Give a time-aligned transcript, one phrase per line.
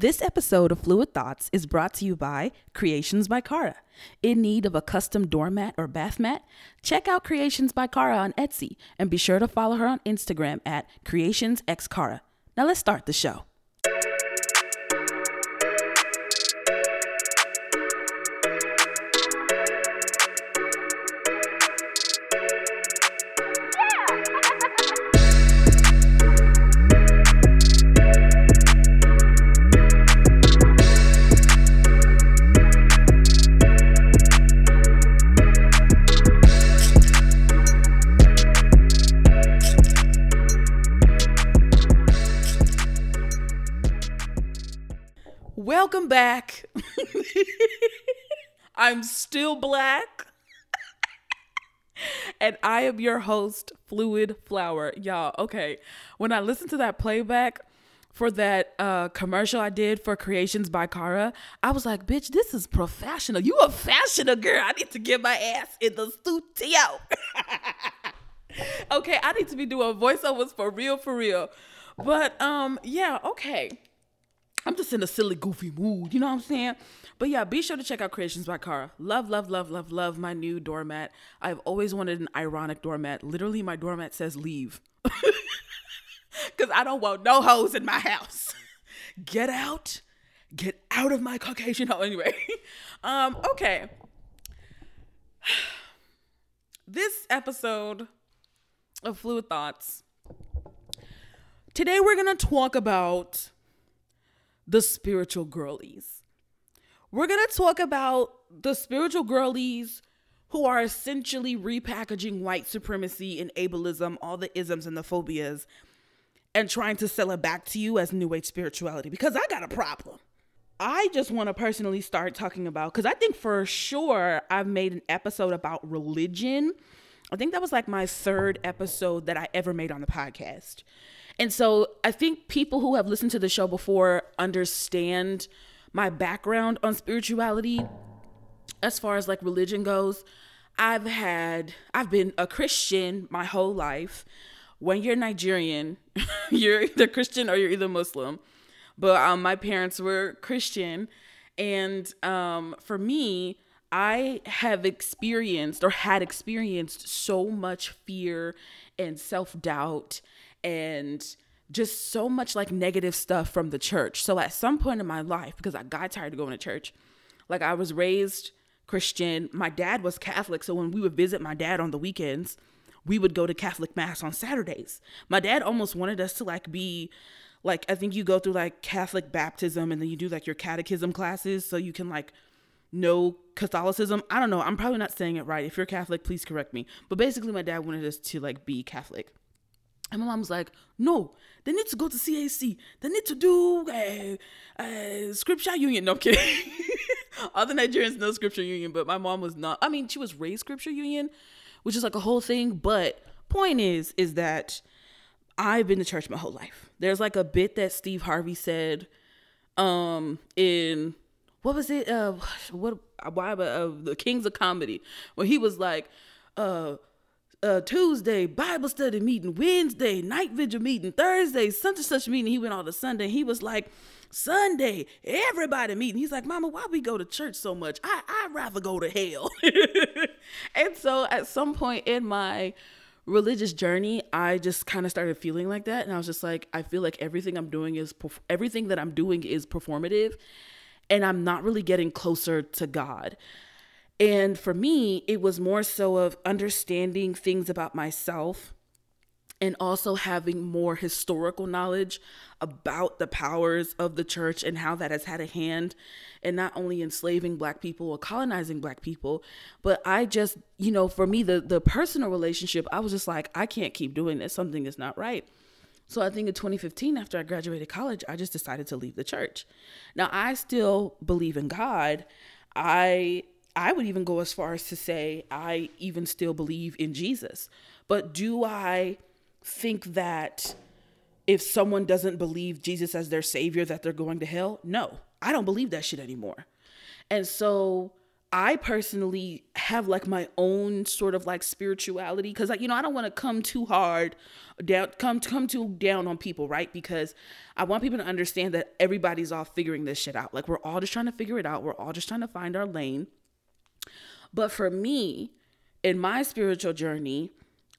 [0.00, 3.74] This episode of Fluid Thoughts is brought to you by Creations by Cara.
[4.22, 6.44] In need of a custom doormat or bath mat?
[6.82, 10.60] Check out Creations by Cara on Etsy and be sure to follow her on Instagram
[10.64, 12.20] at CreationsXCara.
[12.56, 13.47] Now let's start the show.
[46.08, 46.64] Back.
[48.76, 50.28] I'm still black.
[52.40, 54.92] and I am your host, Fluid Flower.
[54.96, 55.78] Y'all, okay.
[56.16, 57.60] When I listened to that playback
[58.12, 62.54] for that uh, commercial I did for Creations by Cara, I was like, bitch, this
[62.54, 63.40] is professional.
[63.40, 64.62] You a fashioner girl.
[64.64, 66.80] I need to get my ass in the studio.
[68.92, 71.48] okay, I need to be doing voiceovers for real, for real.
[71.96, 73.70] But um, yeah, okay.
[74.68, 76.12] I'm just in a silly, goofy mood.
[76.12, 76.74] You know what I'm saying?
[77.18, 78.92] But yeah, be sure to check out Creations by Cara.
[78.98, 81.10] Love, love, love, love, love my new doormat.
[81.40, 83.22] I've always wanted an ironic doormat.
[83.22, 84.82] Literally, my doormat says leave.
[86.56, 88.54] Because I don't want no hoes in my house.
[89.24, 90.02] Get out.
[90.54, 92.02] Get out of my Caucasian home.
[92.02, 92.34] Anyway,
[93.02, 93.88] um, okay.
[96.86, 98.06] This episode
[99.02, 100.04] of Fluid Thoughts.
[101.72, 103.50] Today we're going to talk about
[104.68, 106.22] the spiritual girlies.
[107.10, 110.02] We're going to talk about the spiritual girlies
[110.50, 115.66] who are essentially repackaging white supremacy and ableism, all the isms and the phobias,
[116.54, 119.62] and trying to sell it back to you as new age spirituality because I got
[119.62, 120.18] a problem.
[120.80, 124.92] I just want to personally start talking about because I think for sure I've made
[124.92, 126.72] an episode about religion.
[127.32, 130.82] I think that was like my third episode that I ever made on the podcast.
[131.38, 135.46] And so I think people who have listened to the show before understand
[135.92, 137.86] my background on spirituality
[138.82, 140.24] as far as like religion goes.
[140.78, 144.24] I've had, I've been a Christian my whole life.
[144.78, 145.96] When you're Nigerian,
[146.50, 148.38] you're either Christian or you're either Muslim.
[148.96, 151.08] But um, my parents were Christian.
[151.56, 153.58] And um, for me,
[153.90, 158.54] I have experienced or had experienced so much fear
[158.98, 160.20] and self doubt
[160.62, 161.24] and
[161.70, 164.22] just so much like negative stuff from the church.
[164.22, 166.94] So at some point in my life, because I got tired of going to church,
[167.48, 168.52] like I was raised
[168.86, 170.64] Christian, my dad was Catholic.
[170.64, 172.56] So when we would visit my dad on the weekends,
[173.04, 175.00] we would go to Catholic Mass on Saturdays.
[175.28, 177.10] My dad almost wanted us to like be
[177.62, 180.54] like, I think you go through like Catholic baptism and then you do like your
[180.54, 182.32] catechism classes so you can like
[182.92, 184.22] know Catholicism.
[184.30, 184.62] I don't know.
[184.62, 185.64] I'm probably not saying it right.
[185.64, 186.86] If you're Catholic, please correct me.
[187.08, 189.34] But basically, my dad wanted us to like be Catholic.
[190.10, 191.32] And my mom was like, no,
[191.64, 192.76] they need to go to CAC.
[193.00, 196.04] They need to do uh, uh, scripture union.
[196.04, 196.72] No, I'm kidding.
[197.54, 199.78] Other Nigerians know scripture union, but my mom was not.
[199.82, 201.30] I mean, she was raised scripture union,
[201.82, 202.72] which is like a whole thing.
[202.72, 204.80] But point is, is that
[205.56, 206.90] I've been to church my whole life.
[206.98, 209.06] There's like a bit that Steve Harvey said
[209.76, 211.14] um, in,
[211.62, 212.08] what was it?
[212.08, 212.32] Uh,
[212.72, 212.98] what,
[213.32, 215.02] why, uh, the Kings of Comedy,
[215.34, 216.08] where he was like,
[216.56, 216.96] uh,
[217.62, 222.52] uh, Tuesday Bible study meeting, Wednesday night vigil meeting, Thursday such and such meeting.
[222.52, 223.28] He went on to Sunday.
[223.28, 223.90] He was like,
[224.30, 226.18] Sunday everybody meeting.
[226.18, 227.98] He's like, Mama, why we go to church so much?
[228.04, 229.50] I I'd rather go to hell.
[230.74, 232.74] and so at some point in my
[233.26, 236.68] religious journey, I just kind of started feeling like that, and I was just like,
[236.72, 240.34] I feel like everything I'm doing is perf- everything that I'm doing is performative,
[241.10, 243.36] and I'm not really getting closer to God.
[244.20, 248.74] And for me, it was more so of understanding things about myself
[249.60, 252.20] and also having more historical knowledge
[252.60, 255.94] about the powers of the church and how that has had a hand
[256.42, 259.42] in not only enslaving black people or colonizing black people
[259.82, 263.50] but i just you know for me the the personal relationship i was just like
[263.54, 264.52] i can't keep doing this.
[264.52, 265.48] Something is not right.
[266.06, 269.24] So i think in 2015 after i graduated college i just decided to leave the
[269.24, 269.66] church.
[270.14, 272.24] Now i still believe in god.
[272.76, 273.44] I
[273.78, 277.68] I would even go as far as to say I even still believe in Jesus.
[278.08, 279.18] But do I
[279.62, 280.74] think that
[281.46, 284.80] if someone doesn't believe Jesus as their savior that they're going to hell?
[284.82, 285.20] No.
[285.40, 286.66] I don't believe that shit anymore.
[287.30, 288.10] And so
[288.52, 293.02] I personally have like my own sort of like spirituality because like you know I
[293.02, 294.34] don't want to come too hard
[294.84, 297.34] down come come too down on people right because
[297.76, 300.98] I want people to understand that everybody's all figuring this shit out like we're all
[300.98, 303.26] just trying to figure it out we're all just trying to find our lane
[304.52, 305.52] but for me
[306.02, 307.52] in my spiritual journey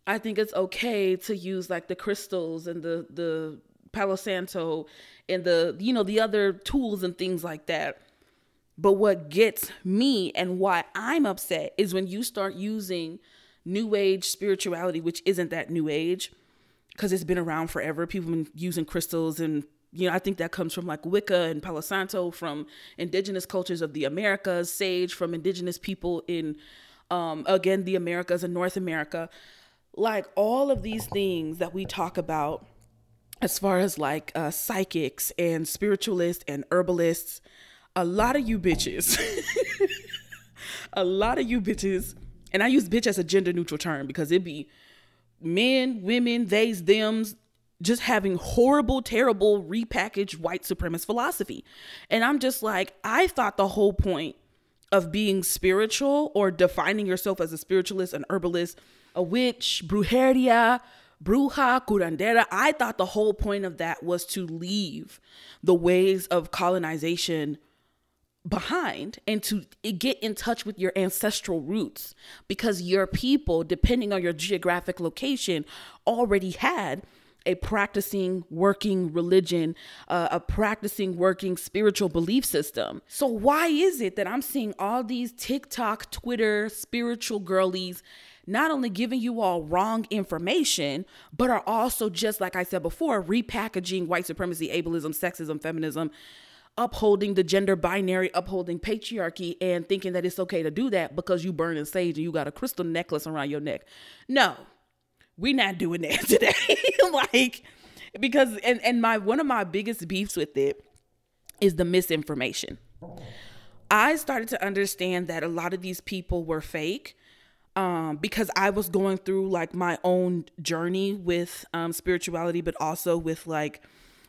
[0.07, 3.59] I think it's okay to use like the crystals and the the
[3.91, 4.85] Palo Santo
[5.27, 8.01] and the you know the other tools and things like that
[8.79, 13.19] but what gets me and why I'm upset is when you start using
[13.65, 16.31] new age spirituality, which isn't that new age,
[16.93, 18.07] because it's been around forever.
[18.07, 21.41] People have been using crystals and you know, I think that comes from like Wicca
[21.43, 26.57] and Palo Santo from indigenous cultures of the Americas, sage from indigenous people in
[27.11, 29.29] um again the Americas and North America.
[29.95, 32.65] Like all of these things that we talk about
[33.41, 37.41] as far as like uh, psychics and spiritualists and herbalists
[37.95, 39.19] a lot of you bitches,
[40.93, 42.15] a lot of you bitches,
[42.53, 44.69] and I use bitch as a gender neutral term because it be
[45.41, 47.35] men, women, theys, thems,
[47.81, 51.63] just having horrible, terrible, repackaged white supremacist philosophy.
[52.09, 54.35] And I'm just like, I thought the whole point
[54.91, 58.79] of being spiritual or defining yourself as a spiritualist, an herbalist,
[59.15, 60.81] a witch, brujeria,
[61.23, 65.19] bruja, curandera, I thought the whole point of that was to leave
[65.61, 67.57] the ways of colonization
[68.47, 69.65] behind and to
[69.97, 72.15] get in touch with your ancestral roots
[72.47, 75.65] because your people, depending on your geographic location,
[76.07, 77.03] already had
[77.45, 79.75] a practicing working religion,
[80.07, 83.01] uh, a practicing working spiritual belief system.
[83.07, 88.03] So, why is it that I'm seeing all these TikTok, Twitter, spiritual girlies?
[88.47, 91.05] Not only giving you all wrong information,
[91.35, 96.09] but are also, just like I said before, repackaging white supremacy, ableism, sexism, feminism,
[96.75, 101.43] upholding the gender binary, upholding patriarchy, and thinking that it's okay to do that because
[101.43, 103.85] you burn in sage and you got a crystal necklace around your neck.
[104.27, 104.55] No,
[105.39, 106.53] we're not doing that today.
[107.11, 107.63] like,
[108.19, 110.83] because and and my one of my biggest beefs with it
[111.61, 112.77] is the misinformation.
[113.91, 117.17] I started to understand that a lot of these people were fake
[117.75, 123.17] um, because I was going through like my own journey with um, spirituality, but also
[123.17, 123.81] with like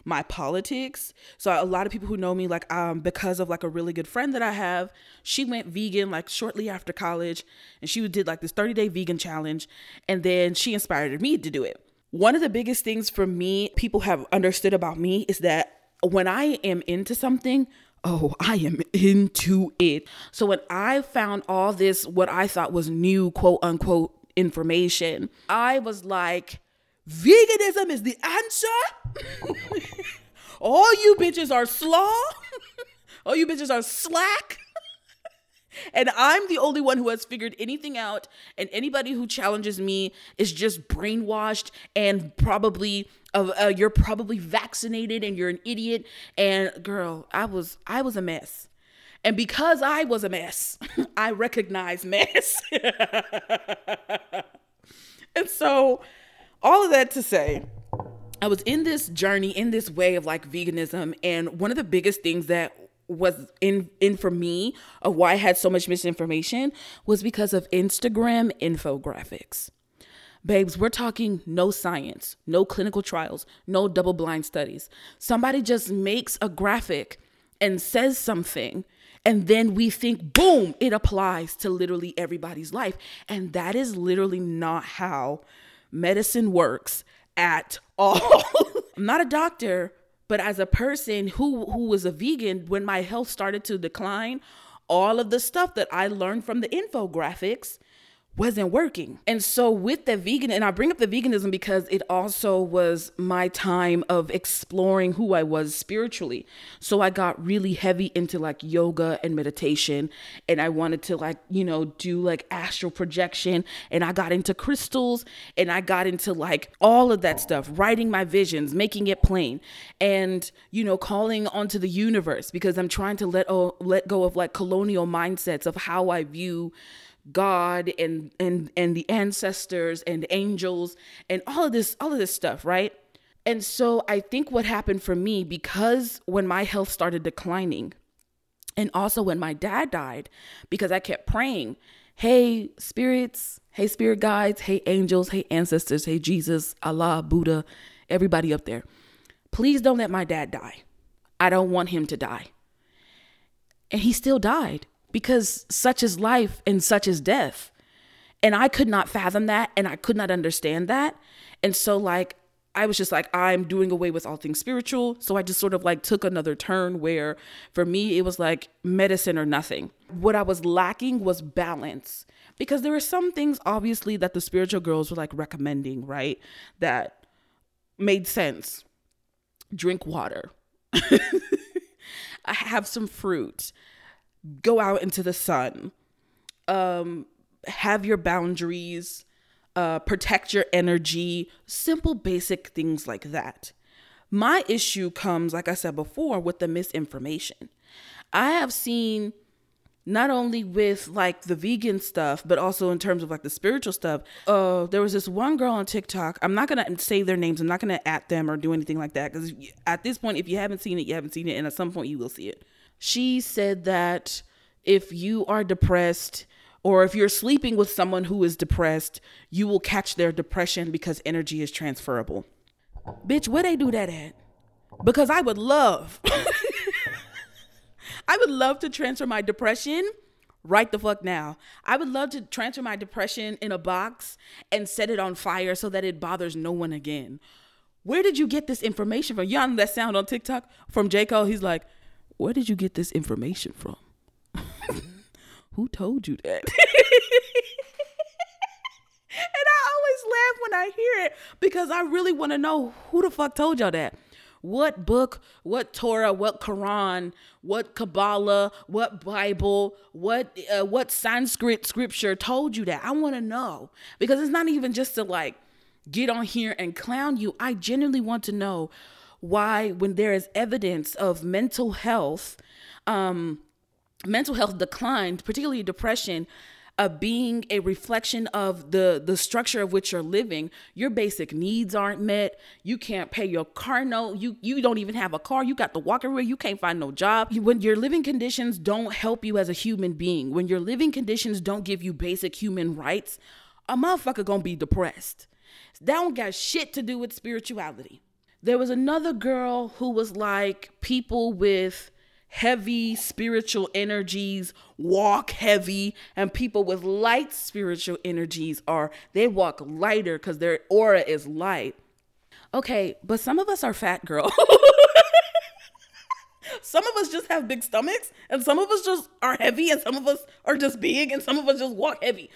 [0.05, 1.13] my politics.
[1.39, 3.93] So a lot of people who know me like um because of like a really
[3.93, 4.93] good friend that I have,
[5.23, 7.45] she went vegan like shortly after college
[7.81, 9.69] and she did like this 30-day vegan challenge
[10.09, 11.85] and then she inspired me to do it.
[12.11, 16.27] One of the biggest things for me people have understood about me is that when
[16.27, 17.67] I am into something,
[18.05, 20.09] oh, I am into it.
[20.33, 25.79] So when I found all this what I thought was new quote unquote information, I
[25.79, 26.61] was like
[27.11, 28.67] veganism is the answer.
[30.61, 32.13] All you bitches are slaw.
[33.27, 34.59] All you bitches are slack.
[35.95, 38.29] and I'm the only one who has figured anything out.
[38.57, 45.37] And anybody who challenges me is just brainwashed and probably uh, you're probably vaccinated and
[45.37, 46.07] you're an idiot.
[46.37, 48.69] And girl, I was I was a mess.
[49.23, 50.79] And because I was a mess,
[51.17, 52.61] I recognize mess.
[55.37, 56.01] and so
[56.63, 57.65] all of that to say,
[58.43, 61.85] I was in this journey, in this way of like veganism, and one of the
[61.85, 62.75] biggest things that
[63.09, 66.73] was in in for me of why I had so much misinformation
[67.07, 69.71] was because of Instagram infographics.
[70.47, 74.89] Babes, we're talking no science, no clinical trials, no double blind studies.
[75.19, 77.21] Somebody just makes a graphic
[77.61, 78.85] and says something
[79.25, 82.97] and then we think, boom, it applies to literally everybody's life.
[83.29, 85.41] And that is literally not how
[85.93, 87.05] medicine works
[87.37, 88.43] at all.
[88.97, 89.93] I'm not a doctor,
[90.29, 94.41] but as a person who who was a vegan when my health started to decline,
[94.89, 97.79] all of the stuff that I learned from the infographics
[98.41, 99.19] wasn't working.
[99.27, 103.13] And so with the vegan, and I bring up the veganism because it also was
[103.19, 106.47] my time of exploring who I was spiritually.
[106.79, 110.09] So I got really heavy into like yoga and meditation
[110.49, 114.55] and I wanted to like, you know, do like astral projection and I got into
[114.55, 115.27] crystals
[115.59, 119.61] and I got into like all of that stuff, writing my visions, making it plain
[120.01, 124.25] and, you know, calling onto the universe because I'm trying to let oh, let go
[124.25, 126.73] of like colonial mindsets of how I view
[127.33, 130.97] God and and and the ancestors and angels
[131.29, 132.93] and all of this all of this stuff, right?
[133.47, 137.95] And so I think what happened for me because when my health started declining
[138.77, 140.29] and also when my dad died
[140.69, 141.77] because I kept praying,
[142.17, 147.65] "Hey spirits, hey spirit guides, hey angels, hey ancestors, hey Jesus, Allah, Buddha,
[148.09, 148.85] everybody up there.
[149.51, 150.83] Please don't let my dad die.
[151.39, 152.47] I don't want him to die."
[153.91, 157.71] And he still died because such is life and such is death.
[158.43, 161.17] And I could not fathom that and I could not understand that.
[161.63, 162.37] And so, like,
[162.75, 165.17] I was just like, I'm doing away with all things spiritual.
[165.19, 167.37] So I just sort of like took another turn where
[167.73, 169.91] for me, it was like medicine or nothing.
[170.09, 172.27] What I was lacking was balance
[172.59, 176.39] because there were some things, obviously, that the spiritual girls were like recommending, right?
[176.79, 177.27] That
[177.99, 178.85] made sense.
[179.75, 180.51] Drink water,
[182.45, 183.73] have some fruit,
[184.63, 185.93] go out into the sun,
[186.69, 187.27] um,
[187.67, 189.25] have your boundaries
[189.77, 193.73] uh, protect your energy, simple, basic things like that.
[194.31, 197.69] My issue comes, like I said before, with the misinformation.
[198.33, 199.33] I have seen
[200.07, 203.93] not only with like the vegan stuff, but also in terms of like the spiritual
[203.93, 204.23] stuff.
[204.47, 206.39] Uh, there was this one girl on TikTok.
[206.43, 207.61] I'm not gonna say their names.
[207.61, 209.53] I'm not gonna at them or do anything like that because
[209.87, 211.93] at this point, if you haven't seen it, you haven't seen it, and at some
[211.93, 212.65] point you will see it.
[213.03, 214.43] She said that
[214.85, 216.45] if you are depressed
[216.83, 221.23] or if you're sleeping with someone who is depressed, you will catch their depression because
[221.25, 222.45] energy is transferable.
[223.27, 224.35] Bitch, where they do that at?
[225.03, 226.21] Because I would love,
[228.29, 230.07] I would love to transfer my depression
[230.63, 231.57] right the fuck now.
[231.87, 234.37] I would love to transfer my depression in a box
[234.71, 237.41] and set it on fire so that it bothers no one again.
[238.03, 239.47] Where did you get this information from?
[239.47, 241.25] Y'all know that sound on TikTok from J.
[241.25, 241.47] Cole?
[241.47, 241.85] He's like,
[242.41, 243.97] where did you get this information from?
[245.75, 246.65] Who told you that?
[246.65, 246.65] and
[249.69, 253.31] I always laugh when I hear it because I really want to know who the
[253.31, 254.15] fuck told y'all that.
[254.63, 262.35] What book, what Torah, what Quran, what Kabbalah, what Bible, what uh, what Sanskrit scripture
[262.35, 263.05] told you that?
[263.05, 265.57] I want to know because it's not even just to like
[266.11, 267.55] get on here and clown you.
[267.61, 268.91] I genuinely want to know
[269.41, 272.57] why when there is evidence of mental health
[273.07, 273.59] um
[274.27, 276.47] mental health declined, particularly depression,
[276.99, 281.95] uh, being a reflection of the the structure of which you're living your basic needs
[281.95, 282.61] aren't met.
[282.83, 285.65] You can't pay your car note you you don't even have a car.
[285.65, 286.43] You got to walk everywhere.
[286.43, 287.49] You can't find no job.
[287.51, 291.11] You, when your living conditions don't help you as a human being when your living
[291.11, 293.39] conditions don't give you basic human rights
[293.89, 295.47] a motherfucker gonna be depressed.
[296.03, 298.21] That don't got shit to do with spirituality
[298.63, 302.11] there was another girl who was like people with
[302.49, 310.37] heavy spiritual energies walk heavy and people with light spiritual energies are they walk lighter
[310.37, 311.95] because their aura is light.
[312.75, 314.51] Okay but some of us are fat girl.
[316.83, 320.01] Some of us just have big stomachs and some of us just are heavy and
[320.01, 322.51] some of us are just big and some of us just walk heavy.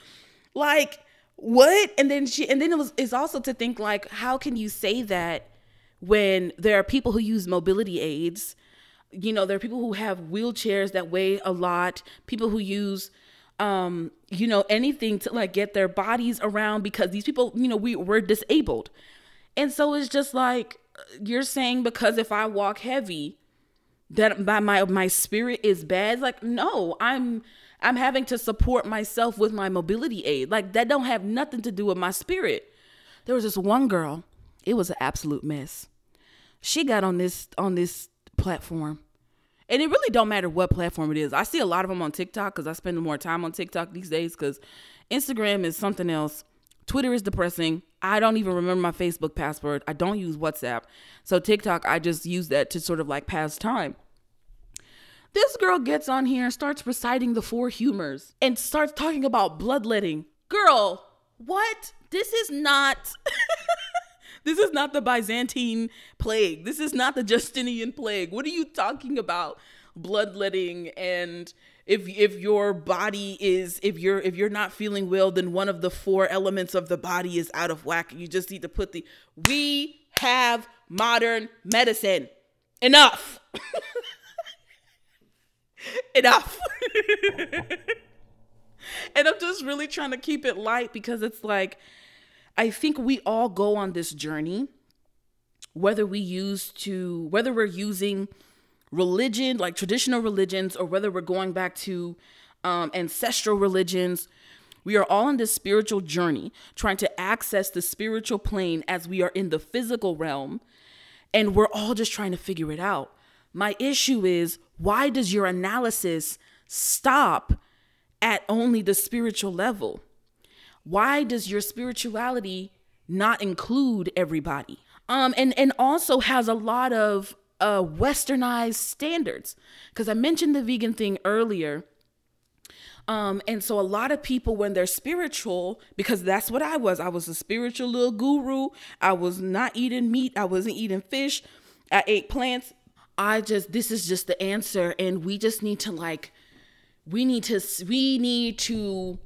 [0.55, 1.01] Like
[1.37, 1.93] what?
[1.99, 4.69] And then she and then it was it's also to think like how can you
[4.69, 5.49] say that
[6.07, 8.57] when there are people who use mobility aids
[9.17, 13.13] you know, there are people who have wheelchairs that weigh a lot, people who use
[13.61, 17.77] um, you know, anything to like get their bodies around because these people, you know,
[17.77, 18.91] we we're disabled.
[19.57, 20.79] And so it's just like
[21.21, 23.39] you're saying because if I walk heavy,
[24.11, 26.21] that by my my spirit is bad.
[26.21, 27.43] like, no, I'm
[27.81, 30.51] I'm having to support myself with my mobility aid.
[30.51, 32.73] Like that don't have nothing to do with my spirit.
[33.27, 34.25] There was this one girl,
[34.65, 35.87] it was an absolute mess.
[36.67, 39.01] She got on this on this platform
[39.69, 41.35] and it really don't matter what platform it is.
[41.35, 43.93] I see a lot of them on TikTok because I spend more time on TikTok
[43.93, 44.61] these days because
[45.11, 46.43] Instagram is something else.
[46.87, 47.83] Twitter is depressing.
[48.01, 49.85] I don't even remember my Facebook password.
[49.87, 50.85] I don't use WhatsApp.
[51.23, 53.97] So TikTok, I just use that to sort of like pass time.
[55.35, 59.59] This girl gets on here and starts reciting the four humors and starts talking about
[59.59, 60.25] bloodletting.
[60.49, 61.05] Girl,
[61.37, 61.93] what?
[62.09, 63.13] This is not
[64.45, 66.65] This is not the Byzantine plague.
[66.65, 68.31] This is not the Justinian plague.
[68.31, 69.59] What are you talking about?
[69.97, 71.53] Bloodletting and
[71.87, 75.83] if if your body is if you're if you're not feeling well, then one of
[75.83, 78.13] the four elements of the body is out of whack.
[78.15, 79.05] You just need to put the
[79.49, 82.29] we have modern medicine.
[82.81, 83.41] Enough.
[86.15, 86.59] Enough.
[89.15, 91.79] and I'm just really trying to keep it light because it's like
[92.57, 94.69] I think we all go on this journey,
[95.73, 98.29] whether we use to, whether we're using
[98.93, 102.15] religion, like traditional religions, or whether we're going back to
[102.63, 104.29] um, ancestral religions.
[104.85, 109.21] We are all on this spiritual journey, trying to access the spiritual plane as we
[109.23, 110.61] are in the physical realm.
[111.33, 113.13] And we're all just trying to figure it out.
[113.53, 117.55] My issue is why does your analysis stop
[118.23, 120.01] at only the spiritual level?
[120.85, 122.73] Why does your spirituality
[123.09, 124.79] not include everybody?
[125.09, 129.57] Um, and and also has a lot of uh, westernized standards.
[129.91, 131.85] Because I mentioned the vegan thing earlier,
[133.07, 137.01] Um, and so a lot of people, when they're spiritual, because that's what I was,
[137.01, 138.71] I was a spiritual little guru.
[139.01, 141.43] I was not eating meat, I wasn't eating fish,
[141.93, 142.73] I ate plants.
[143.19, 144.95] I just, this is just the answer.
[144.99, 146.33] And we just need to, like,
[147.07, 149.19] we need to, we need to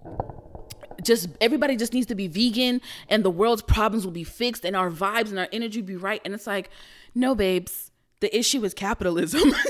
[1.02, 4.74] just everybody just needs to be vegan and the world's problems will be fixed and
[4.74, 6.20] our vibes and our energy be right.
[6.24, 6.70] And it's like
[7.14, 7.90] no babes
[8.20, 9.54] the issue is capitalism.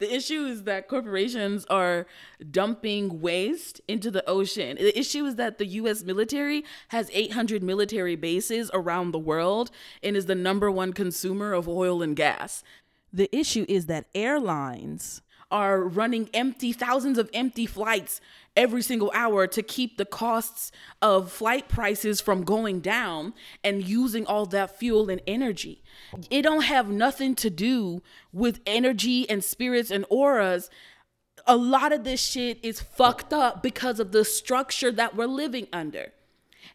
[0.00, 2.06] The issue is that corporations are
[2.50, 4.78] dumping waste into the ocean.
[4.78, 9.70] The issue is that the US military has 800 military bases around the world
[10.02, 12.64] and is the number one consumer of oil and gas.
[13.12, 15.20] The issue is that airlines
[15.50, 18.22] are running empty thousands of empty flights
[18.56, 24.26] every single hour to keep the costs of flight prices from going down and using
[24.26, 25.82] all that fuel and energy.
[26.30, 28.02] It don't have nothing to do
[28.32, 30.68] with energy and spirits and auras.
[31.46, 35.68] A lot of this shit is fucked up because of the structure that we're living
[35.72, 36.12] under.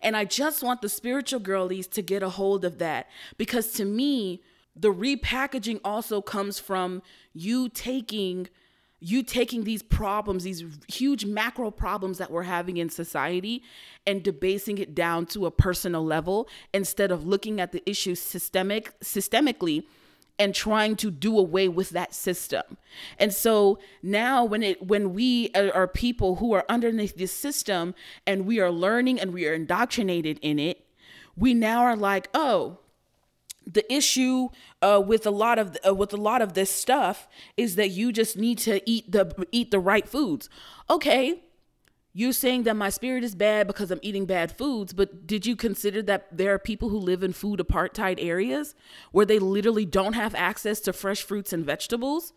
[0.01, 3.85] And I just want the spiritual girlies to get a hold of that because to
[3.85, 4.41] me,
[4.75, 7.01] the repackaging also comes from
[7.33, 8.49] you taking
[8.99, 13.61] you taking these problems, these huge macro problems that we're having in society,
[14.07, 18.97] and debasing it down to a personal level instead of looking at the issue systemic
[19.01, 19.83] systemically
[20.37, 22.77] and trying to do away with that system.
[23.17, 27.95] And so now when it when we are people who are underneath this system
[28.27, 30.85] and we are learning and we are indoctrinated in it,
[31.37, 32.79] we now are like, "Oh,
[33.65, 34.49] the issue
[34.81, 38.11] uh, with a lot of uh, with a lot of this stuff is that you
[38.11, 40.49] just need to eat the eat the right foods.
[40.89, 41.41] Okay,
[42.17, 45.57] you're saying that my spirit is bad because I'm eating bad foods, but did you
[45.57, 48.73] consider that there are people who live in food apartheid areas
[49.11, 52.31] where they literally don't have access to fresh fruits and vegetables?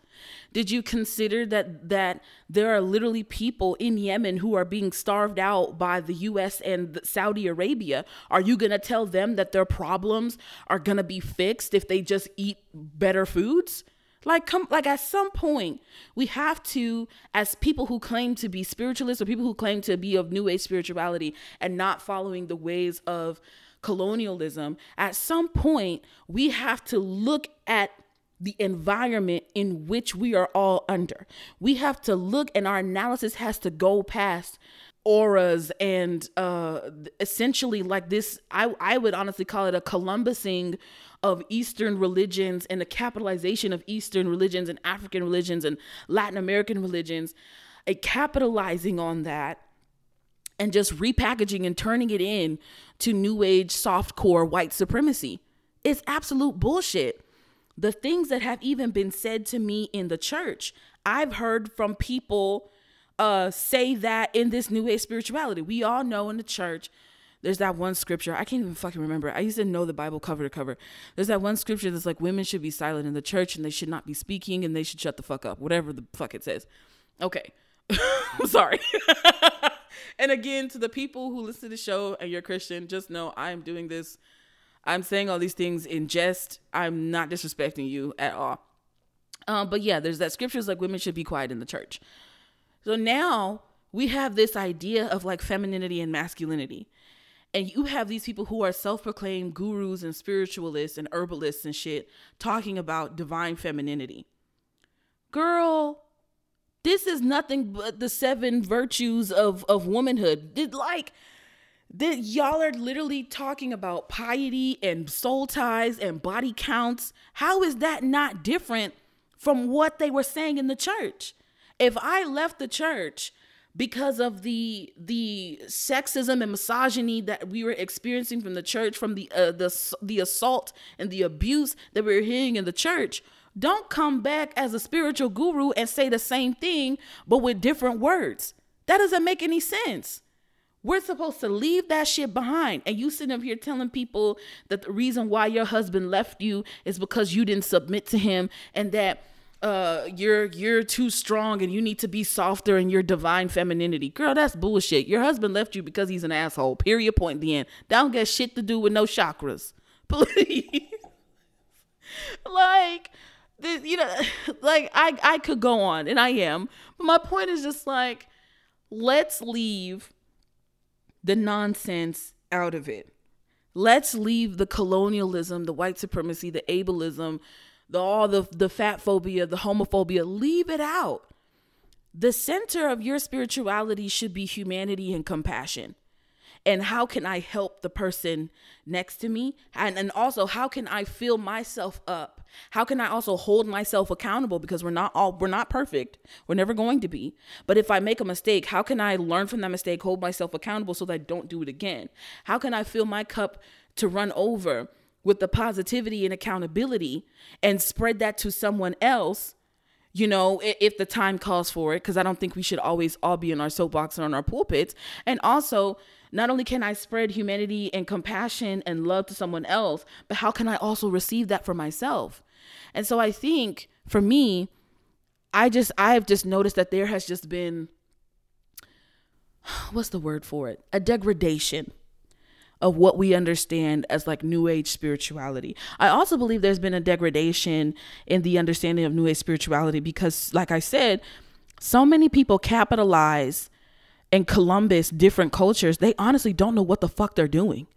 [0.51, 5.39] Did you consider that that there are literally people in Yemen who are being starved
[5.39, 8.03] out by the US and Saudi Arabia?
[8.29, 11.87] Are you going to tell them that their problems are going to be fixed if
[11.87, 13.85] they just eat better foods?
[14.25, 15.81] Like come like at some point
[16.13, 19.95] we have to as people who claim to be spiritualists or people who claim to
[19.95, 23.39] be of new age spirituality and not following the ways of
[23.81, 27.91] colonialism, at some point we have to look at
[28.41, 31.25] the environment in which we are all under.
[31.59, 34.59] We have to look and our analysis has to go past
[35.05, 36.81] auras and uh
[37.21, 40.77] essentially like this I I would honestly call it a Columbusing
[41.21, 45.77] of Eastern religions and the capitalization of Eastern religions and African religions and
[46.07, 47.33] Latin American religions,
[47.85, 49.59] a capitalizing on that
[50.57, 52.59] and just repackaging and turning it in
[52.99, 55.39] to new age soft core white supremacy.
[55.83, 57.21] It's absolute bullshit.
[57.77, 60.73] The things that have even been said to me in the church,
[61.05, 62.71] I've heard from people
[63.17, 65.61] uh, say that in this new age spirituality.
[65.61, 66.89] We all know in the church
[67.41, 68.35] there's that one scripture.
[68.35, 69.31] I can't even fucking remember.
[69.31, 70.77] I used to know the Bible cover to cover.
[71.15, 73.69] There's that one scripture that's like women should be silent in the church and they
[73.69, 75.59] should not be speaking and they should shut the fuck up.
[75.59, 76.67] Whatever the fuck it says.
[77.21, 77.51] Okay.
[77.89, 78.79] I'm sorry.
[80.19, 83.33] and again, to the people who listen to the show and you're Christian, just know
[83.37, 84.17] I'm doing this.
[84.83, 86.59] I'm saying all these things in jest.
[86.73, 88.65] I'm not disrespecting you at all.
[89.47, 91.99] Um, but yeah, there's that scripture scriptures like women should be quiet in the church.
[92.83, 96.87] So now we have this idea of like femininity and masculinity
[97.53, 102.09] and you have these people who are self-proclaimed gurus and spiritualists and herbalists and shit
[102.37, 104.25] talking about divine femininity.
[105.31, 106.03] Girl
[106.83, 110.53] this is nothing but the seven virtues of of womanhood.
[110.53, 111.11] Did like
[111.93, 117.13] that y'all are literally talking about piety and soul ties and body counts.
[117.33, 118.93] How is that not different
[119.37, 121.35] from what they were saying in the church?
[121.79, 123.33] If i left the church
[123.79, 129.15] because of the the sexism and misogyny that we were experiencing from the church from
[129.15, 133.23] the uh, the the assault and the abuse that we were hearing in the church.
[133.57, 138.01] Don't come back as a spiritual guru and say the same thing but with different
[138.01, 138.53] words.
[138.85, 140.21] That doesn't make any sense.
[140.83, 142.83] We're supposed to leave that shit behind.
[142.85, 144.37] And you sitting up here telling people
[144.67, 148.49] that the reason why your husband left you is because you didn't submit to him
[148.73, 149.23] and that
[149.61, 154.09] uh you're you're too strong and you need to be softer in your divine femininity.
[154.09, 155.07] Girl, that's bullshit.
[155.07, 156.75] Your husband left you because he's an asshole.
[156.77, 157.67] Period point the end.
[157.89, 159.73] That don't get shit to do with no chakras.
[160.07, 160.93] Please.
[162.45, 163.11] like
[163.59, 164.15] this, you know,
[164.61, 166.69] like I I could go on and I am.
[166.97, 168.27] But my point is just like
[168.89, 170.11] let's leave
[171.23, 173.13] the nonsense out of it.
[173.73, 177.39] Let's leave the colonialism, the white supremacy, the ableism,
[177.89, 181.23] the all the the fat phobia, the homophobia, leave it out.
[182.13, 185.95] the center of your spirituality should be humanity and compassion.
[186.65, 188.49] And how can i help the person
[188.85, 189.55] next to me?
[189.73, 192.41] And, and also how can i fill myself up?
[192.71, 194.59] How can i also hold myself accountable?
[194.59, 196.17] Because we're not all we're not perfect.
[196.47, 197.35] We're never going to be.
[197.67, 200.53] But if i make a mistake how can i learn from that mistake hold myself
[200.53, 202.09] accountable so that i don't do it again?
[202.45, 203.61] How can i fill my cup
[203.97, 204.89] to run over
[205.23, 207.25] with the positivity and accountability
[207.61, 209.55] and spread that to someone else
[210.11, 213.17] you know, if the time calls for it, because I don't think we should always
[213.21, 214.95] all be in our soapbox and on our pulpits.
[215.25, 215.97] And also,
[216.31, 220.51] not only can I spread humanity and compassion and love to someone else, but how
[220.51, 222.41] can I also receive that for myself?
[222.93, 224.69] And so I think for me,
[225.53, 227.87] I just, I've just noticed that there has just been,
[229.91, 230.83] what's the word for it?
[230.91, 231.91] A degradation
[232.81, 235.75] of what we understand as like new age spirituality.
[235.99, 237.93] I also believe there's been a degradation
[238.25, 241.21] in the understanding of new age spirituality because like I said,
[241.79, 243.69] so many people capitalize
[244.31, 247.87] in Columbus different cultures, they honestly don't know what the fuck they're doing.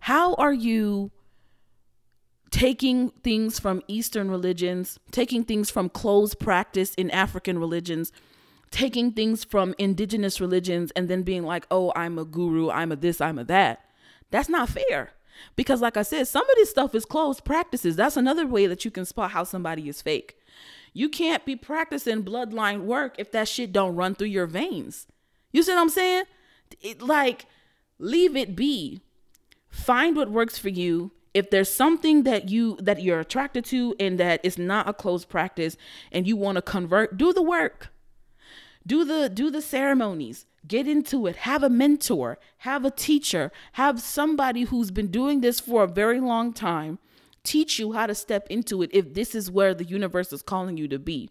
[0.00, 1.10] How are you
[2.50, 8.12] taking things from Eastern religions, taking things from closed practice in African religions,
[8.70, 12.96] taking things from indigenous religions, and then being like, oh, I'm a guru, I'm a
[12.96, 13.84] this, I'm a that?
[14.30, 15.12] That's not fair.
[15.56, 17.96] Because, like I said, some of this stuff is closed practices.
[17.96, 20.36] That's another way that you can spot how somebody is fake.
[20.92, 25.06] You can't be practicing bloodline work if that shit don't run through your veins.
[25.52, 26.24] You see what I'm saying?
[26.80, 27.46] It, like,
[27.98, 29.00] leave it be.
[29.68, 31.12] Find what works for you.
[31.32, 35.28] If there's something that you that you're attracted to and that is not a closed
[35.28, 35.76] practice
[36.10, 37.88] and you want to convert, do the work.
[38.84, 40.46] Do the do the ceremonies.
[40.66, 41.36] Get into it.
[41.36, 46.20] Have a mentor, have a teacher, have somebody who's been doing this for a very
[46.20, 46.98] long time
[47.42, 50.76] teach you how to step into it if this is where the universe is calling
[50.76, 51.30] you to be.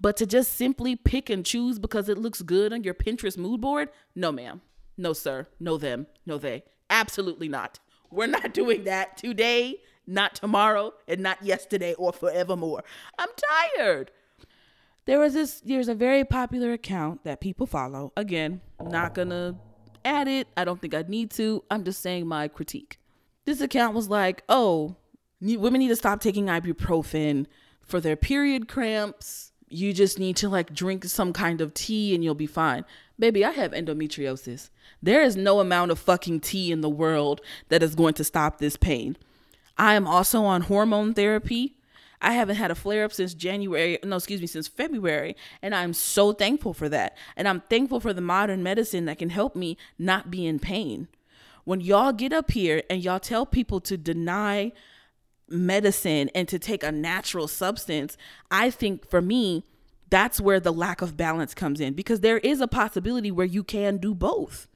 [0.00, 3.60] But to just simply pick and choose because it looks good on your Pinterest mood
[3.60, 4.60] board, no, ma'am.
[4.96, 5.46] No, sir.
[5.60, 6.06] No, them.
[6.24, 6.64] No, they.
[6.90, 7.78] Absolutely not.
[8.10, 12.84] We're not doing that today, not tomorrow, and not yesterday or forevermore.
[13.18, 13.28] I'm
[13.76, 14.10] tired.
[15.06, 18.12] There was this, there's a very popular account that people follow.
[18.16, 19.56] Again, not gonna
[20.04, 20.48] add it.
[20.56, 21.62] I don't think I need to.
[21.70, 22.98] I'm just saying my critique.
[23.44, 24.96] This account was like, oh,
[25.40, 27.46] women need to stop taking ibuprofen
[27.82, 29.52] for their period cramps.
[29.68, 32.84] You just need to like drink some kind of tea and you'll be fine.
[33.18, 34.70] Baby, I have endometriosis.
[35.00, 38.58] There is no amount of fucking tea in the world that is going to stop
[38.58, 39.16] this pain.
[39.78, 41.75] I am also on hormone therapy.
[42.20, 45.36] I haven't had a flare up since January, no, excuse me, since February.
[45.62, 47.16] And I'm so thankful for that.
[47.36, 51.08] And I'm thankful for the modern medicine that can help me not be in pain.
[51.64, 54.72] When y'all get up here and y'all tell people to deny
[55.48, 58.16] medicine and to take a natural substance,
[58.50, 59.64] I think for me,
[60.08, 63.64] that's where the lack of balance comes in because there is a possibility where you
[63.64, 64.68] can do both.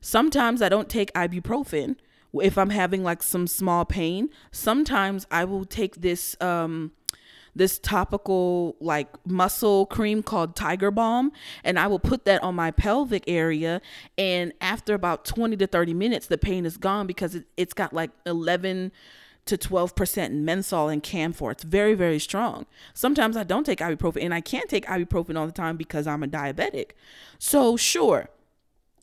[0.00, 1.96] Sometimes I don't take ibuprofen
[2.34, 4.30] if I'm having like some small pain.
[4.52, 6.92] Sometimes I will take this um
[7.54, 11.32] this topical like muscle cream called Tiger Balm
[11.64, 13.80] and I will put that on my pelvic area
[14.16, 17.92] and after about 20 to 30 minutes the pain is gone because it, it's got
[17.92, 18.92] like 11
[19.50, 21.50] to 12% menthol and camphor.
[21.50, 22.66] It's very, very strong.
[22.94, 26.22] Sometimes I don't take ibuprofen and I can't take ibuprofen all the time because I'm
[26.22, 26.90] a diabetic.
[27.40, 28.28] So sure,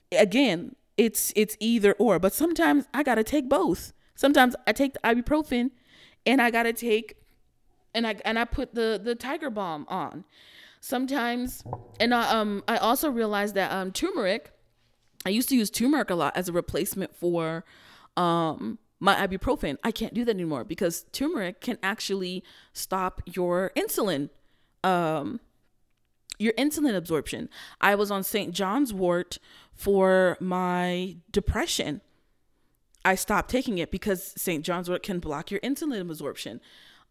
[0.09, 3.93] again, it's it's either or, but sometimes I gotta take both.
[4.15, 5.71] Sometimes I take the ibuprofen
[6.25, 7.15] and I gotta take
[7.93, 10.25] and I and I put the the tiger balm on.
[10.81, 11.63] Sometimes
[11.99, 14.51] and I um I also realized that um turmeric,
[15.25, 17.63] I used to use turmeric a lot as a replacement for
[18.15, 19.77] um my ibuprofen.
[19.83, 24.29] I can't do that anymore because turmeric can actually stop your insulin
[24.83, 25.39] um
[26.39, 27.49] your insulin absorption.
[27.81, 28.53] I was on St.
[28.53, 29.39] John's wort
[29.73, 32.01] for my depression.
[33.05, 34.65] I stopped taking it because St.
[34.65, 36.61] John's wort can block your insulin absorption.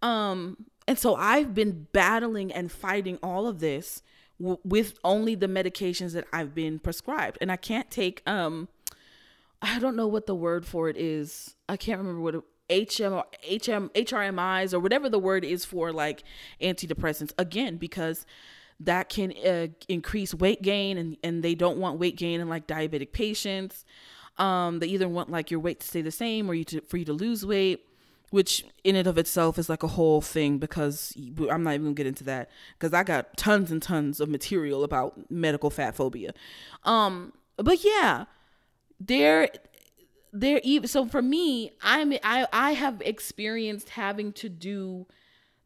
[0.03, 4.03] Um and so I've been battling and fighting all of this
[4.39, 8.69] w- with only the medications that I've been prescribed and I can't take um
[9.63, 11.57] I don't know what the word for it is.
[11.69, 16.25] I can't remember what it, HM, HM, HRMIs or whatever the word is for like
[16.61, 17.33] antidepressants.
[17.39, 18.27] Again, because
[18.81, 22.67] that can uh, increase weight gain and, and they don't want weight gain in like
[22.67, 23.85] diabetic patients.
[24.39, 26.99] Um, they either want like your weight to stay the same or you to, for
[26.99, 27.87] you to lose weight,
[28.31, 31.15] which in and of itself is like a whole thing because
[31.51, 34.85] I'm not even gonna get into that because I got tons and tons of material
[34.85, 36.35] about medical fat phobia.
[36.85, 38.27] Um, but yeah,
[39.01, 39.49] there
[40.33, 45.07] there even so for me i'm i i have experienced having to do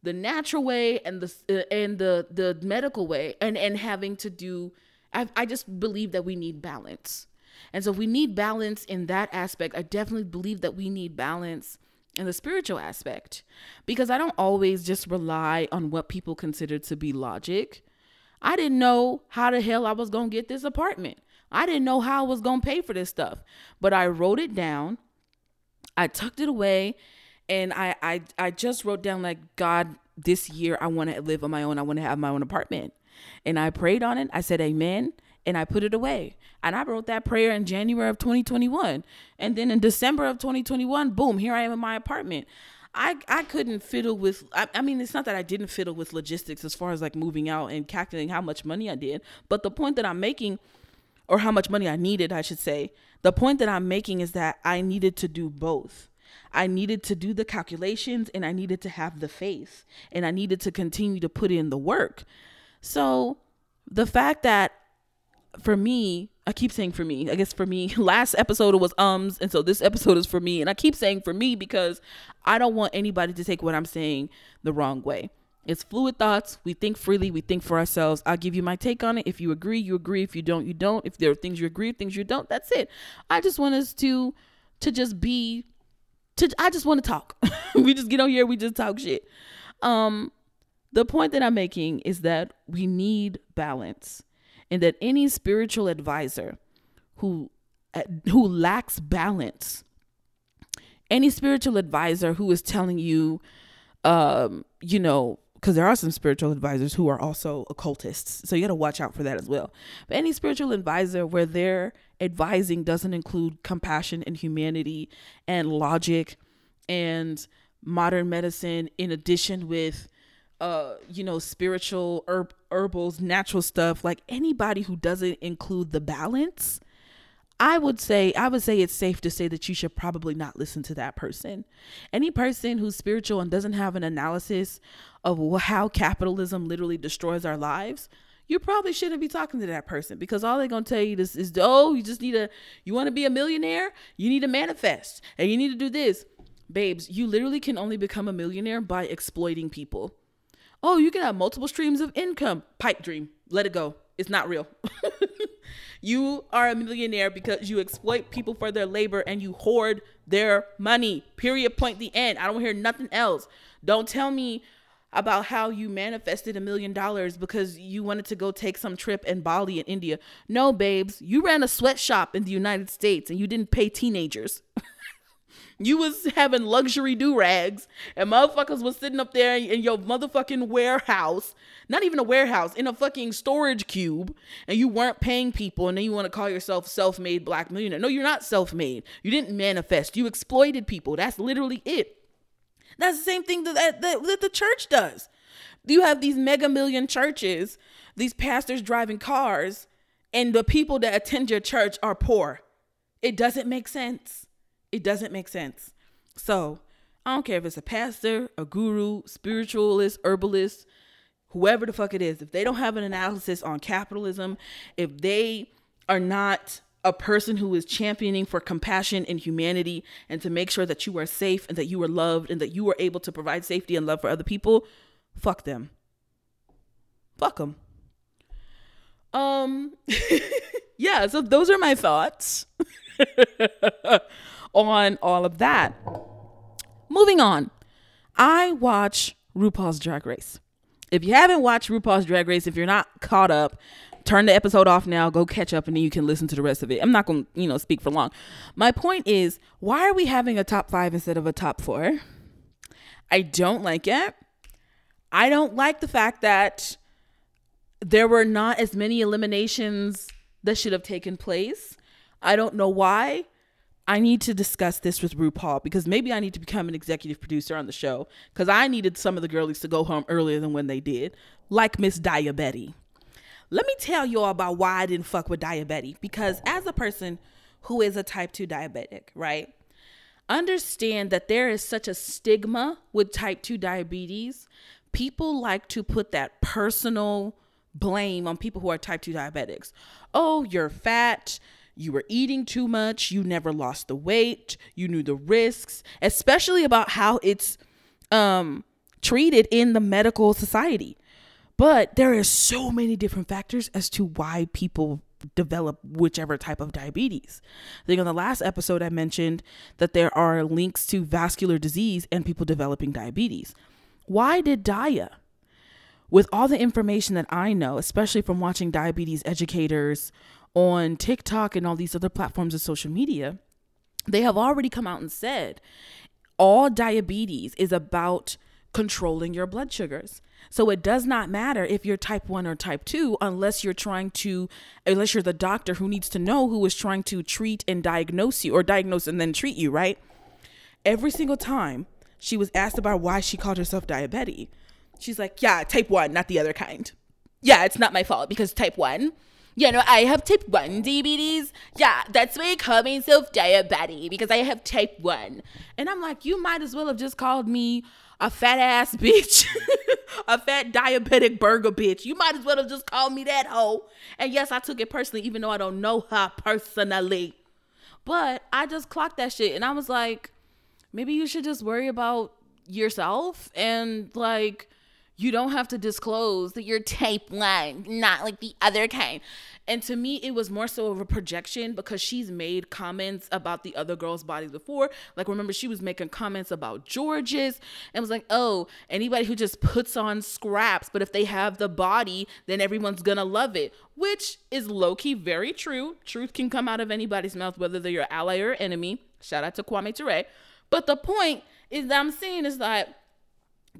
[0.03, 4.29] the natural way and the uh, and the the medical way and and having to
[4.29, 4.71] do
[5.13, 7.27] I, I just believe that we need balance.
[7.73, 11.15] And so if we need balance in that aspect i definitely believe that we need
[11.15, 11.77] balance
[12.17, 13.43] in the spiritual aspect.
[13.85, 17.83] Because i don't always just rely on what people consider to be logic.
[18.41, 21.19] I didn't know how the hell i was to get this apartment.
[21.51, 23.43] I didn't know how i was to pay for this stuff.
[23.79, 24.97] But i wrote it down.
[25.95, 26.95] I tucked it away
[27.51, 31.43] and I I I just wrote down like God this year I want to live
[31.43, 31.77] on my own.
[31.77, 32.93] I want to have my own apartment.
[33.45, 34.29] And I prayed on it.
[34.33, 35.13] I said amen
[35.45, 36.37] and I put it away.
[36.63, 39.03] And I wrote that prayer in January of 2021.
[39.37, 42.47] And then in December of 2021, boom, here I am in my apartment.
[42.93, 46.13] I, I couldn't fiddle with I, I mean it's not that I didn't fiddle with
[46.13, 49.63] logistics as far as like moving out and calculating how much money I did, but
[49.63, 50.59] the point that I'm making
[51.27, 54.33] or how much money I needed, I should say, the point that I'm making is
[54.33, 56.10] that I needed to do both.
[56.53, 60.31] I needed to do the calculations and I needed to have the faith and I
[60.31, 62.23] needed to continue to put in the work.
[62.81, 63.37] So
[63.89, 64.71] the fact that
[65.59, 69.37] for me, I keep saying for me, I guess for me, last episode was ums,
[69.39, 70.61] and so this episode is for me.
[70.61, 72.01] And I keep saying for me because
[72.45, 74.29] I don't want anybody to take what I'm saying
[74.63, 75.29] the wrong way.
[75.65, 76.57] It's fluid thoughts.
[76.63, 77.29] We think freely.
[77.29, 78.23] We think for ourselves.
[78.25, 79.27] I'll give you my take on it.
[79.27, 80.23] If you agree, you agree.
[80.23, 81.05] If you don't, you don't.
[81.05, 82.89] If there are things you agree, things you don't, that's it.
[83.29, 84.33] I just want us to
[84.79, 85.65] to just be
[86.37, 87.37] to I just want to talk.
[87.75, 89.27] we just get on here, we just talk shit.
[89.81, 90.31] Um
[90.93, 94.23] the point that I'm making is that we need balance
[94.69, 96.57] and that any spiritual advisor
[97.17, 97.49] who
[98.29, 99.83] who lacks balance
[101.09, 103.41] any spiritual advisor who is telling you
[104.03, 108.63] um you know because there are some spiritual advisors who are also occultists so you
[108.63, 109.71] got to watch out for that as well.
[110.07, 115.09] But any spiritual advisor where they're advising doesn't include compassion and humanity
[115.47, 116.37] and logic
[116.89, 117.45] and
[117.83, 120.07] modern medicine in addition with
[120.59, 126.79] uh you know spiritual herb herbals natural stuff like anybody who doesn't include the balance
[127.61, 130.57] I would say I would say it's safe to say that you should probably not
[130.57, 131.63] listen to that person.
[132.11, 134.79] Any person who's spiritual and doesn't have an analysis
[135.23, 138.09] of how capitalism literally destroys our lives,
[138.47, 141.35] you probably shouldn't be talking to that person because all they're gonna tell you is,
[141.35, 142.49] is oh, you just need a
[142.83, 145.91] you want to be a millionaire, you need to manifest, and you need to do
[145.91, 146.25] this.
[146.71, 150.15] Babes, you literally can only become a millionaire by exploiting people.
[150.81, 152.63] Oh, you can have multiple streams of income.
[152.79, 153.29] Pipe dream.
[153.51, 153.97] Let it go.
[154.21, 154.67] It's not real.
[156.01, 160.67] you are a millionaire because you exploit people for their labor and you hoard their
[160.77, 161.25] money.
[161.37, 161.75] Period.
[161.75, 162.37] Point the end.
[162.37, 163.47] I don't hear nothing else.
[163.83, 164.61] Don't tell me
[165.11, 169.25] about how you manifested a million dollars because you wanted to go take some trip
[169.25, 170.19] in Bali in India.
[170.47, 174.61] No, babes, you ran a sweatshop in the United States and you didn't pay teenagers.
[175.79, 180.67] you was having luxury do rags and motherfuckers was sitting up there in your motherfucking
[180.67, 181.55] warehouse,
[181.89, 184.35] not even a warehouse, in a fucking storage cube,
[184.67, 187.99] and you weren't paying people, and then you want to call yourself self-made black millionaire.
[187.99, 189.03] No, you're not self-made.
[189.23, 190.17] You didn't manifest.
[190.17, 191.15] You exploited people.
[191.15, 192.17] That's literally it.
[192.97, 195.29] That's the same thing that, that, that the church does.
[195.85, 197.77] You have these mega million churches,
[198.15, 199.87] these pastors driving cars,
[200.33, 202.61] and the people that attend your church are poor.
[203.21, 204.45] It doesn't make sense.
[204.91, 205.93] It doesn't make sense.
[206.35, 206.79] So,
[207.25, 210.85] I don't care if it's a pastor, a guru, spiritualist, herbalist,
[211.49, 212.41] whoever the fuck it is.
[212.41, 214.57] If they don't have an analysis on capitalism,
[214.97, 215.69] if they
[216.09, 220.85] are not a person who is championing for compassion and humanity and to make sure
[220.85, 223.31] that you are safe and that you are loved and that you are able to
[223.31, 224.85] provide safety and love for other people,
[225.35, 225.89] fuck them.
[227.37, 227.75] Fuck them.
[229.33, 229.93] Um
[230.97, 232.65] yeah, so those are my thoughts
[234.73, 235.93] on all of that.
[237.09, 237.71] Moving on.
[238.37, 240.59] I watch RuPaul's Drag Race.
[241.11, 243.77] If you haven't watched RuPaul's Drag Race, if you're not caught up,
[244.23, 246.61] turn the episode off now, go catch up, and then you can listen to the
[246.61, 247.01] rest of it.
[247.01, 248.31] I'm not going to, you know, speak for long.
[248.75, 252.19] My point is, why are we having a top five instead of a top four?
[253.29, 254.35] I don't like it.
[255.31, 256.97] I don't like the fact that
[257.99, 260.27] there were not as many eliminations
[260.63, 261.95] that should have taken place.
[262.41, 263.45] I don't know why.
[264.07, 267.39] I need to discuss this with RuPaul because maybe I need to become an executive
[267.39, 270.59] producer on the show because I needed some of the girlies to go home earlier
[270.59, 271.35] than when they did,
[271.69, 272.93] like Miss Daya Betty.
[273.69, 276.17] Let me tell you all about why I didn't fuck with diabetes.
[276.19, 277.39] Because as a person
[277.81, 279.73] who is a type 2 diabetic, right?
[280.49, 284.67] Understand that there is such a stigma with type 2 diabetes.
[285.13, 287.55] People like to put that personal
[287.95, 289.93] blame on people who are type 2 diabetics.
[290.33, 291.59] Oh, you're fat.
[291.95, 293.31] You were eating too much.
[293.31, 294.77] You never lost the weight.
[294.95, 297.77] You knew the risks, especially about how it's
[298.31, 298.83] um
[299.21, 301.17] treated in the medical society.
[301.77, 305.21] But there are so many different factors as to why people
[305.55, 307.61] develop whichever type of diabetes.
[308.03, 309.63] I think on the last episode, I mentioned
[309.97, 313.73] that there are links to vascular disease and people developing diabetes.
[314.25, 315.31] Why did DIA?
[316.29, 320.31] With all the information that I know, especially from watching diabetes educators
[320.73, 323.57] on TikTok and all these other platforms of social media,
[324.27, 325.81] they have already come out and said
[326.57, 328.57] all diabetes is about
[328.93, 330.41] controlling your blood sugars.
[330.69, 334.29] So it does not matter if you're type 1 or type 2 unless you're trying
[334.31, 334.69] to
[335.05, 338.63] unless you're the doctor who needs to know who is trying to treat and diagnose
[338.63, 340.19] you or diagnose and then treat you, right?
[341.03, 342.05] Every single time
[342.37, 344.67] she was asked about why she called herself diabetic,
[345.19, 347.11] she's like, "Yeah, type 1, not the other kind."
[347.61, 349.31] Yeah, it's not my fault because type 1
[349.75, 351.71] you know, I have type 1 diabetes.
[351.95, 355.61] Yeah, that's why I call myself diabetic because I have type 1.
[355.97, 358.03] And I'm like, you might as well have just called me
[358.39, 359.65] a fat ass bitch,
[360.47, 362.25] a fat diabetic burger bitch.
[362.25, 364.05] You might as well have just called me that hoe.
[364.37, 367.55] And yes, I took it personally, even though I don't know her personally.
[368.25, 370.51] But I just clocked that shit and I was like,
[371.13, 372.53] maybe you should just worry about
[372.87, 374.89] yourself and like
[375.41, 379.41] you don't have to disclose that you're type 1, not like the other kind.
[379.87, 383.83] And to me, it was more so of a projection because she's made comments about
[383.83, 385.09] the other girls' bodies before.
[385.35, 387.79] Like, remember, she was making comments about Jorgeous
[388.13, 391.89] and was like, oh, anybody who just puts on scraps, but if they have the
[391.89, 396.17] body, then everyone's gonna love it, which is low key very true.
[396.23, 399.23] Truth can come out of anybody's mouth, whether they're your ally or enemy.
[399.41, 400.43] Shout out to Kwame Ture.
[400.91, 403.17] But the point is that I'm saying is that,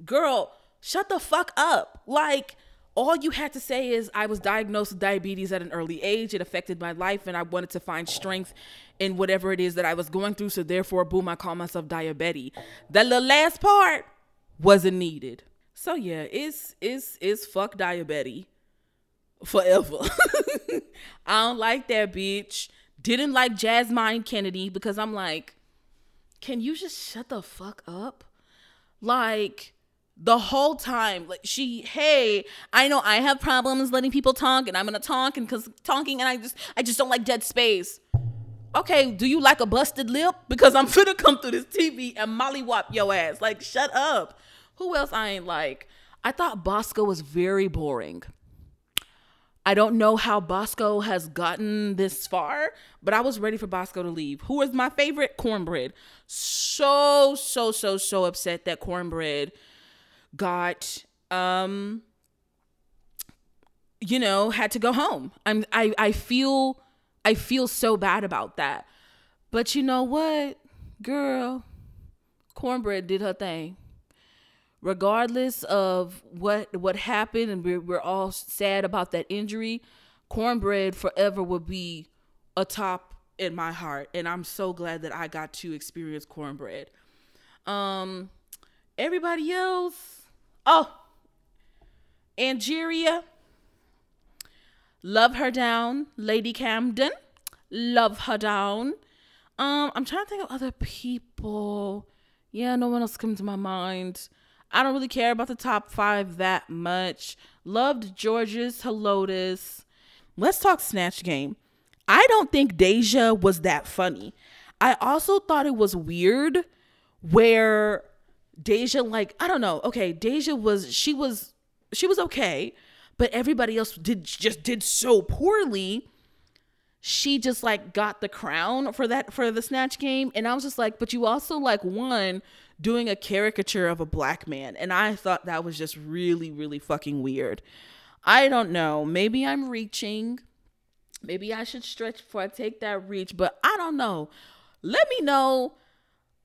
[0.06, 2.02] girl, shut the fuck up.
[2.06, 2.56] Like,
[2.94, 6.34] all you had to say is I was diagnosed with diabetes at an early age.
[6.34, 8.52] It affected my life, and I wanted to find strength
[8.98, 10.50] in whatever it is that I was going through.
[10.50, 12.52] So therefore, boom, I call myself diabetic.
[12.92, 14.04] Little last part
[14.60, 15.44] wasn't needed.
[15.72, 18.44] So yeah, it's it's it's fuck diabetes
[19.44, 19.98] forever.
[21.26, 22.68] I don't like that bitch.
[23.00, 25.54] Didn't like Jasmine Kennedie because I'm like,
[26.40, 28.24] can you just shut the fuck up?
[29.00, 29.72] Like
[30.24, 34.76] the whole time like she hey i know i have problems letting people talk and
[34.76, 37.98] i'm gonna talk and because talking and i just i just don't like dead space
[38.74, 42.40] okay do you like a busted lip because i'm gonna come through this tv and
[42.40, 44.38] mollywop your ass like shut up
[44.76, 45.88] who else i ain't like
[46.22, 48.22] i thought bosco was very boring
[49.64, 54.02] I don't know how Bosco has gotten this far, but I was ready for Bosco
[54.02, 54.40] to leave.
[54.42, 55.38] Who is my favorite?
[55.38, 55.92] Kornbread.
[56.26, 59.52] So, so, so, so upset that Kornbread
[60.36, 62.02] got um
[64.00, 65.32] you know had to go home.
[65.46, 66.80] I'm i i feel
[67.24, 68.86] i feel so bad about that.
[69.50, 70.58] But you know what?
[71.02, 71.64] Girl
[72.56, 73.76] Kornbread did her thing.
[74.80, 79.82] Regardless of what what happened and we're, we're all sad about that injury
[80.30, 82.06] Kornbread forever will be
[82.56, 86.86] a top in my heart and i'm so glad that i got to experience Kornbread.
[87.66, 88.30] Um
[88.98, 90.21] everybody else
[90.64, 90.92] Oh,
[92.38, 93.24] Angeria.
[95.02, 96.06] Love her down.
[96.16, 97.10] Lady Camden.
[97.70, 98.94] Love her down.
[99.58, 102.08] Um, I'm trying to think of other people.
[102.52, 104.28] Yeah, no one else comes to my mind.
[104.70, 107.36] I don't really care about the top five that much.
[107.64, 109.84] Loved Jorgeous Helotes.
[110.36, 111.56] Let's talk Snatch Game.
[112.08, 114.34] I don't think Deja was that funny.
[114.80, 116.64] I also thought it was weird
[117.20, 118.02] where
[118.60, 119.80] Deja, like, I don't know.
[119.84, 121.54] Okay, Deja was she was
[121.92, 122.74] she was okay,
[123.18, 126.08] but everybody else did just did so poorly.
[127.00, 130.30] She just like got the crown for that for the snatch game.
[130.34, 132.42] And I was just like, but you also like won
[132.80, 134.76] doing a caricature of a black man.
[134.76, 137.62] And I thought that was just really, really fucking weird.
[138.24, 139.04] I don't know.
[139.04, 140.40] Maybe I'm reaching.
[141.22, 144.28] Maybe I should stretch before I take that reach, but I don't know.
[144.82, 145.74] Let me know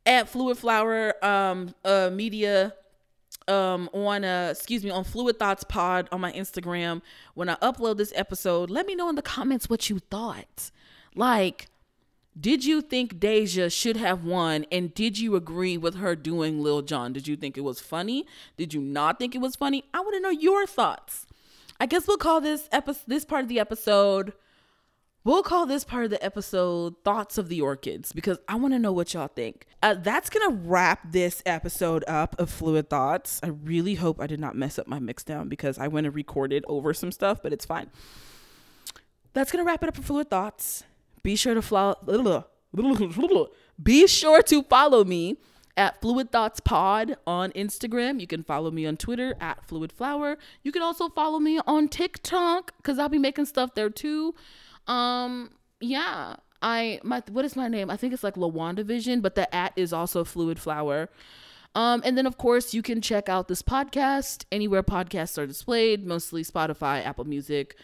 [0.08, 2.74] at Fluid Flower um, uh, Media
[3.48, 7.02] um, on uh, excuse me on Fluid Thoughts Pod on my Instagram
[7.34, 8.70] when I upload this episode.
[8.70, 10.72] Let me know in the comments what you thought.
[11.14, 11.68] Like,
[12.40, 14.66] did you think Deja should have won?
[14.72, 17.14] And did you agree with her doing Lil Jon?
[17.14, 18.26] Did you think it was funny?
[18.58, 19.84] Did you not think it was funny?
[19.94, 21.26] I want to know your thoughts.
[21.80, 24.34] I guess we'll call this episode this part of the episode
[25.28, 28.80] We'll call this part of the episode Thoughts of the Orchids because I want to
[28.80, 29.66] know what y'all think.
[29.84, 33.42] Uh, that's going to wrap this episode up of Fluid Thoughts.
[33.44, 36.16] I really hope I did not mess up my mix down because I went and
[36.16, 37.90] recorded over some stuff, but it's fine.
[39.34, 40.86] That's going to wrap it up for Fluid Thoughts.
[41.24, 42.48] Be sure to follow.
[43.84, 45.36] Be sure to follow me
[45.76, 48.22] at Fluid Thoughts Pod on Instagram.
[48.22, 50.38] You can follow me on Twitter at Fluid Flower.
[50.64, 54.34] You can also follow me on TikTok because I'll be making stuff there too.
[54.88, 56.38] Um, yeah.
[56.62, 57.90] I my what is my name?
[57.90, 61.10] I think it's like Lawanda Vision, but the at is also Fluid Flower.
[61.76, 66.06] Um, and then of course you can check out this podcast anywhere podcasts are displayed,
[66.06, 67.78] mostly Spotify, Apple Music,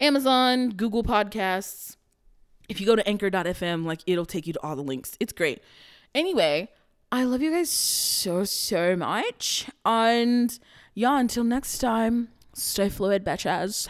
[0.00, 1.96] Amazon, Google Podcasts.
[2.68, 5.16] If you go to anchor.fm, like it'll take you to all the links.
[5.20, 5.62] It's great.
[6.14, 6.68] Anyway,
[7.10, 9.66] I love you guys so so much.
[9.86, 10.58] And
[10.94, 13.88] yeah, until next time, stay fluid, bitches.